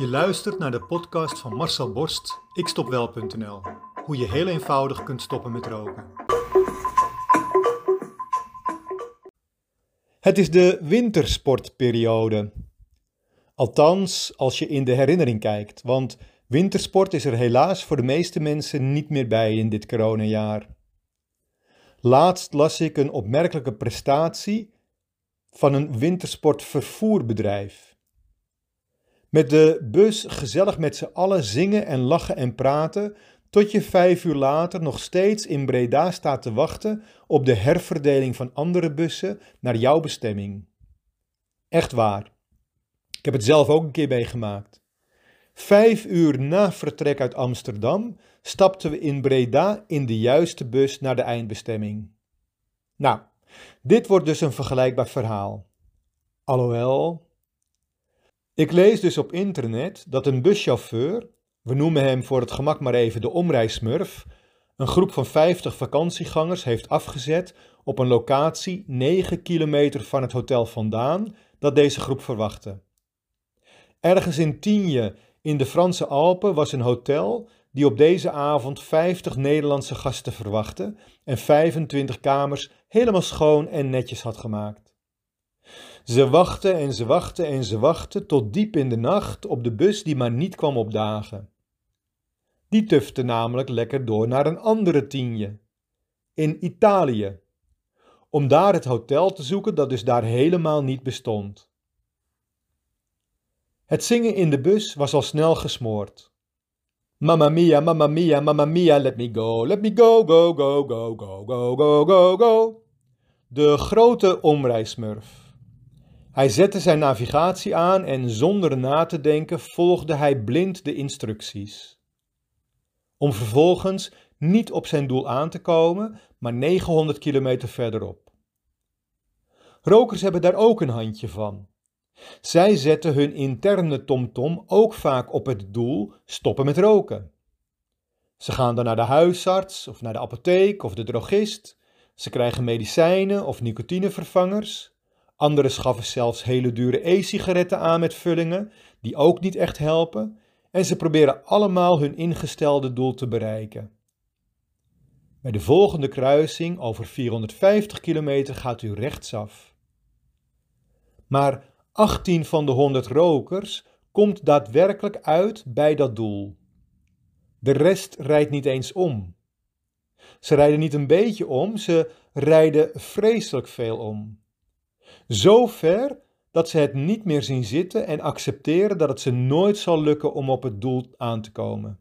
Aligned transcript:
Je 0.00 0.08
luistert 0.08 0.58
naar 0.58 0.70
de 0.70 0.82
podcast 0.82 1.38
van 1.38 1.54
Marcel 1.54 1.92
Borst, 1.92 2.40
ikstopwel.nl. 2.52 3.60
Hoe 4.04 4.16
je 4.16 4.30
heel 4.30 4.46
eenvoudig 4.46 5.02
kunt 5.02 5.22
stoppen 5.22 5.52
met 5.52 5.66
roken. 5.66 6.04
Het 10.20 10.38
is 10.38 10.50
de 10.50 10.78
wintersportperiode. 10.82 12.52
Althans, 13.54 14.36
als 14.36 14.58
je 14.58 14.66
in 14.66 14.84
de 14.84 14.92
herinnering 14.92 15.40
kijkt, 15.40 15.82
want 15.82 16.18
wintersport 16.46 17.14
is 17.14 17.24
er 17.24 17.34
helaas 17.34 17.84
voor 17.84 17.96
de 17.96 18.02
meeste 18.02 18.40
mensen 18.40 18.92
niet 18.92 19.10
meer 19.10 19.28
bij 19.28 19.56
in 19.56 19.68
dit 19.68 19.86
coronajaar. 19.86 20.68
Laatst 21.98 22.52
las 22.52 22.80
ik 22.80 22.96
een 22.96 23.10
opmerkelijke 23.10 23.74
prestatie 23.74 24.74
van 25.50 25.74
een 25.74 25.98
wintersportvervoerbedrijf. 25.98 27.90
Met 29.30 29.50
de 29.50 29.88
bus 29.90 30.24
gezellig 30.28 30.78
met 30.78 30.96
z'n 30.96 31.10
allen 31.12 31.44
zingen 31.44 31.86
en 31.86 32.00
lachen 32.00 32.36
en 32.36 32.54
praten, 32.54 33.16
tot 33.50 33.70
je 33.70 33.82
vijf 33.82 34.24
uur 34.24 34.34
later 34.34 34.82
nog 34.82 34.98
steeds 35.00 35.46
in 35.46 35.66
Breda 35.66 36.10
staat 36.10 36.42
te 36.42 36.52
wachten 36.52 37.02
op 37.26 37.46
de 37.46 37.54
herverdeling 37.54 38.36
van 38.36 38.50
andere 38.54 38.94
bussen 38.94 39.40
naar 39.60 39.76
jouw 39.76 40.00
bestemming. 40.00 40.68
Echt 41.68 41.92
waar. 41.92 42.32
Ik 43.18 43.24
heb 43.24 43.34
het 43.34 43.44
zelf 43.44 43.68
ook 43.68 43.82
een 43.82 43.90
keer 43.90 44.08
meegemaakt. 44.08 44.82
Vijf 45.54 46.04
uur 46.04 46.40
na 46.40 46.72
vertrek 46.72 47.20
uit 47.20 47.34
Amsterdam 47.34 48.16
stapten 48.42 48.90
we 48.90 48.98
in 48.98 49.20
Breda 49.20 49.84
in 49.86 50.06
de 50.06 50.18
juiste 50.18 50.68
bus 50.68 51.00
naar 51.00 51.16
de 51.16 51.22
eindbestemming. 51.22 52.10
Nou, 52.96 53.20
dit 53.82 54.06
wordt 54.06 54.26
dus 54.26 54.40
een 54.40 54.52
vergelijkbaar 54.52 55.08
verhaal. 55.08 55.66
Alhoewel, 56.44 57.29
ik 58.60 58.72
lees 58.72 59.00
dus 59.00 59.18
op 59.18 59.32
internet 59.32 60.04
dat 60.08 60.26
een 60.26 60.42
buschauffeur, 60.42 61.26
we 61.62 61.74
noemen 61.74 62.02
hem 62.02 62.24
voor 62.24 62.40
het 62.40 62.50
gemak 62.50 62.80
maar 62.80 62.94
even 62.94 63.20
de 63.20 63.30
omreismurf, 63.30 64.26
een 64.76 64.86
groep 64.86 65.12
van 65.12 65.26
50 65.26 65.76
vakantiegangers 65.76 66.64
heeft 66.64 66.88
afgezet 66.88 67.54
op 67.84 67.98
een 67.98 68.06
locatie 68.06 68.84
9 68.86 69.42
kilometer 69.42 70.02
van 70.02 70.22
het 70.22 70.32
hotel 70.32 70.66
vandaan 70.66 71.36
dat 71.58 71.74
deze 71.74 72.00
groep 72.00 72.22
verwachtte. 72.22 72.80
Ergens 74.00 74.38
in 74.38 74.60
Tienje 74.60 75.14
in 75.42 75.56
de 75.56 75.66
Franse 75.66 76.06
Alpen 76.06 76.54
was 76.54 76.72
een 76.72 76.80
hotel 76.80 77.48
die 77.72 77.86
op 77.86 77.96
deze 77.96 78.30
avond 78.30 78.82
50 78.82 79.36
Nederlandse 79.36 79.94
gasten 79.94 80.32
verwachtte 80.32 80.94
en 81.24 81.38
25 81.38 82.20
kamers 82.20 82.70
helemaal 82.88 83.22
schoon 83.22 83.68
en 83.68 83.90
netjes 83.90 84.22
had 84.22 84.36
gemaakt. 84.36 84.89
Ze 86.04 86.28
wachten 86.28 86.74
en 86.74 86.92
ze 86.92 87.06
wachten 87.06 87.46
en 87.46 87.64
ze 87.64 87.78
wachten 87.78 88.26
tot 88.26 88.52
diep 88.52 88.76
in 88.76 88.88
de 88.88 88.96
nacht 88.96 89.46
op 89.46 89.64
de 89.64 89.72
bus 89.72 90.02
die 90.02 90.16
maar 90.16 90.30
niet 90.30 90.54
kwam 90.54 90.76
opdagen. 90.76 91.48
Die 92.68 92.84
tufte 92.84 93.22
namelijk 93.22 93.68
lekker 93.68 94.04
door 94.04 94.28
naar 94.28 94.46
een 94.46 94.58
andere 94.58 95.06
tienje, 95.06 95.58
in 96.34 96.64
Italië, 96.64 97.38
om 98.30 98.48
daar 98.48 98.72
het 98.72 98.84
hotel 98.84 99.32
te 99.32 99.42
zoeken 99.42 99.74
dat 99.74 99.90
dus 99.90 100.04
daar 100.04 100.22
helemaal 100.22 100.82
niet 100.82 101.02
bestond. 101.02 101.70
Het 103.86 104.04
zingen 104.04 104.34
in 104.34 104.50
de 104.50 104.60
bus 104.60 104.94
was 104.94 105.14
al 105.14 105.22
snel 105.22 105.54
gesmoord. 105.54 106.32
Mamma 107.16 107.48
mia, 107.48 107.80
mamma 107.80 108.06
mia, 108.06 108.40
mamma 108.40 108.64
mia, 108.64 108.98
let 108.98 109.16
me 109.16 109.30
go, 109.32 109.66
let 109.66 109.80
me 109.80 109.92
go, 109.94 110.24
go, 110.24 110.54
go, 110.54 110.84
go, 110.84 111.14
go, 111.16 111.44
go, 111.44 111.76
go, 111.76 112.04
go, 112.04 112.36
go. 112.36 112.82
De 113.48 113.76
grote 113.78 114.40
omreismurf. 114.40 115.49
Hij 116.32 116.48
zette 116.48 116.80
zijn 116.80 116.98
navigatie 116.98 117.76
aan 117.76 118.04
en 118.04 118.30
zonder 118.30 118.78
na 118.78 119.06
te 119.06 119.20
denken 119.20 119.60
volgde 119.60 120.14
hij 120.14 120.42
blind 120.42 120.84
de 120.84 120.94
instructies. 120.94 122.00
Om 123.16 123.32
vervolgens 123.32 124.12
niet 124.38 124.72
op 124.72 124.86
zijn 124.86 125.06
doel 125.06 125.28
aan 125.28 125.50
te 125.50 125.60
komen, 125.60 126.20
maar 126.38 126.52
900 126.52 127.18
kilometer 127.18 127.68
verderop. 127.68 128.30
Rokers 129.82 130.20
hebben 130.20 130.40
daar 130.40 130.54
ook 130.54 130.80
een 130.80 130.88
handje 130.88 131.28
van. 131.28 131.68
Zij 132.40 132.76
zetten 132.76 133.14
hun 133.14 133.34
interne 133.34 134.04
tomtom 134.04 134.62
ook 134.66 134.94
vaak 134.94 135.32
op 135.32 135.46
het 135.46 135.74
doel 135.74 136.12
stoppen 136.24 136.64
met 136.64 136.78
roken. 136.78 137.32
Ze 138.36 138.52
gaan 138.52 138.74
dan 138.74 138.84
naar 138.84 138.96
de 138.96 139.02
huisarts 139.02 139.88
of 139.88 140.00
naar 140.00 140.12
de 140.12 140.20
apotheek 140.20 140.82
of 140.82 140.94
de 140.94 141.04
drogist. 141.04 141.78
Ze 142.14 142.30
krijgen 142.30 142.64
medicijnen 142.64 143.46
of 143.46 143.60
nicotinevervangers. 143.60 144.92
Anderen 145.40 145.70
schaffen 145.70 146.04
zelfs 146.04 146.44
hele 146.44 146.72
dure 146.72 147.08
e-sigaretten 147.08 147.78
aan 147.78 148.00
met 148.00 148.14
vullingen, 148.14 148.72
die 149.00 149.16
ook 149.16 149.40
niet 149.40 149.56
echt 149.56 149.78
helpen. 149.78 150.38
En 150.70 150.84
ze 150.84 150.96
proberen 150.96 151.44
allemaal 151.44 152.00
hun 152.00 152.16
ingestelde 152.16 152.92
doel 152.92 153.14
te 153.14 153.28
bereiken. 153.28 153.90
Bij 155.42 155.50
de 155.50 155.60
volgende 155.60 156.08
kruising 156.08 156.78
over 156.78 157.06
450 157.06 158.00
kilometer 158.00 158.54
gaat 158.54 158.82
u 158.82 158.92
rechtsaf. 158.92 159.74
Maar 161.26 161.64
18 161.92 162.44
van 162.44 162.66
de 162.66 162.72
100 162.72 163.06
rokers 163.06 163.84
komt 164.12 164.44
daadwerkelijk 164.44 165.18
uit 165.22 165.64
bij 165.66 165.94
dat 165.94 166.16
doel. 166.16 166.56
De 167.58 167.72
rest 167.72 168.16
rijdt 168.18 168.50
niet 168.50 168.66
eens 168.66 168.92
om. 168.92 169.34
Ze 170.40 170.54
rijden 170.54 170.78
niet 170.78 170.94
een 170.94 171.06
beetje 171.06 171.46
om, 171.46 171.76
ze 171.76 172.10
rijden 172.32 172.90
vreselijk 172.94 173.68
veel 173.68 173.98
om. 173.98 174.39
Zo 175.28 175.66
ver 175.66 176.18
dat 176.50 176.68
ze 176.68 176.78
het 176.78 176.94
niet 176.94 177.24
meer 177.24 177.42
zien 177.42 177.64
zitten 177.64 178.06
en 178.06 178.20
accepteren 178.20 178.98
dat 178.98 179.08
het 179.08 179.20
ze 179.20 179.30
nooit 179.30 179.78
zal 179.78 180.02
lukken 180.02 180.32
om 180.32 180.50
op 180.50 180.62
het 180.62 180.80
doel 180.80 181.14
aan 181.16 181.42
te 181.42 181.52
komen. 181.52 182.00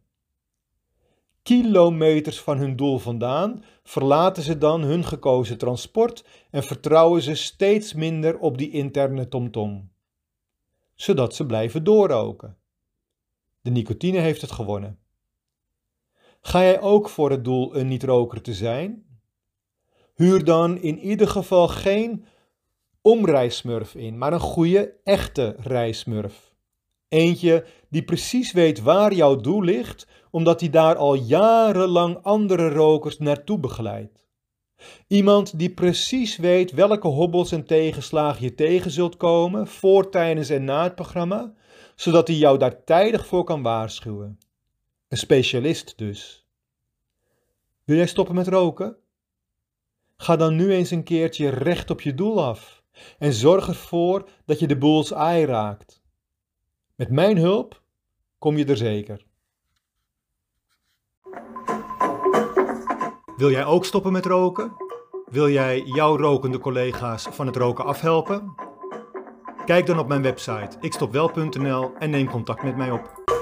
Kilometers 1.43 2.41
van 2.41 2.57
hun 2.57 2.75
doel 2.75 2.97
vandaan 2.97 3.63
verlaten 3.83 4.43
ze 4.43 4.57
dan 4.57 4.81
hun 4.81 5.03
gekozen 5.03 5.57
transport 5.57 6.25
en 6.51 6.63
vertrouwen 6.63 7.21
ze 7.21 7.35
steeds 7.35 7.93
minder 7.93 8.39
op 8.39 8.57
die 8.57 8.69
interne 8.69 9.27
tomtom, 9.27 9.91
zodat 10.95 11.35
ze 11.35 11.45
blijven 11.45 11.83
doorroken. 11.83 12.57
De 13.61 13.69
nicotine 13.69 14.19
heeft 14.19 14.41
het 14.41 14.51
gewonnen. 14.51 14.99
Ga 16.41 16.61
jij 16.61 16.81
ook 16.81 17.09
voor 17.09 17.31
het 17.31 17.43
doel 17.43 17.75
een 17.75 17.87
niet-roker 17.87 18.41
te 18.41 18.53
zijn? 18.53 19.05
Huur 20.15 20.43
dan 20.43 20.77
in 20.77 20.99
ieder 20.99 21.27
geval 21.27 21.67
geen 21.67 22.25
omrijsmurf 23.01 23.95
in, 23.95 24.17
maar 24.17 24.33
een 24.33 24.39
goede, 24.39 24.93
echte 25.03 25.55
rijsmurf. 25.59 26.53
Eentje 27.07 27.65
die 27.89 28.03
precies 28.03 28.51
weet 28.51 28.81
waar 28.81 29.13
jouw 29.13 29.35
doel 29.35 29.61
ligt, 29.61 30.07
omdat 30.31 30.59
hij 30.59 30.69
daar 30.69 30.95
al 30.95 31.13
jarenlang 31.13 32.17
andere 32.21 32.69
rokers 32.69 33.17
naartoe 33.17 33.59
begeleidt. 33.59 34.27
Iemand 35.07 35.59
die 35.59 35.69
precies 35.69 36.38
weet 36.38 36.71
welke 36.71 37.07
hobbels 37.07 37.51
en 37.51 37.65
tegenslagen 37.65 38.43
je 38.43 38.55
tegen 38.55 38.91
zult 38.91 39.17
komen, 39.17 39.67
voor, 39.67 40.09
tijdens 40.09 40.49
en 40.49 40.63
na 40.63 40.83
het 40.83 40.95
programma, 40.95 41.53
zodat 41.95 42.27
hij 42.27 42.38
jou 42.38 42.57
daar 42.57 42.83
tijdig 42.83 43.25
voor 43.25 43.43
kan 43.43 43.61
waarschuwen. 43.61 44.39
Een 45.07 45.17
specialist 45.17 45.97
dus. 45.97 46.47
Wil 47.83 47.97
jij 47.97 48.07
stoppen 48.07 48.35
met 48.35 48.47
roken? 48.47 48.97
Ga 50.17 50.35
dan 50.35 50.55
nu 50.55 50.73
eens 50.73 50.91
een 50.91 51.03
keertje 51.03 51.49
recht 51.49 51.89
op 51.89 52.01
je 52.01 52.13
doel 52.13 52.43
af. 52.43 52.78
En 53.17 53.33
zorg 53.33 53.67
ervoor 53.67 54.29
dat 54.45 54.59
je 54.59 54.67
de 54.67 54.77
boels 54.77 55.11
eye 55.11 55.45
raakt. 55.45 56.01
Met 56.95 57.09
mijn 57.09 57.37
hulp 57.37 57.81
kom 58.37 58.57
je 58.57 58.65
er 58.65 58.77
zeker. 58.77 59.25
Wil 63.38 63.51
jij 63.51 63.65
ook 63.65 63.85
stoppen 63.85 64.11
met 64.11 64.25
roken? 64.25 64.71
Wil 65.25 65.49
jij 65.49 65.81
jouw 65.81 66.17
rokende 66.17 66.59
collega's 66.59 67.27
van 67.29 67.45
het 67.45 67.55
roken 67.55 67.85
afhelpen? 67.85 68.55
Kijk 69.65 69.85
dan 69.85 69.99
op 69.99 70.07
mijn 70.07 70.21
website 70.21 70.77
ikstopwel.nl 70.79 71.91
en 72.00 72.09
neem 72.09 72.29
contact 72.29 72.63
met 72.63 72.75
mij 72.75 72.91
op. 72.91 73.38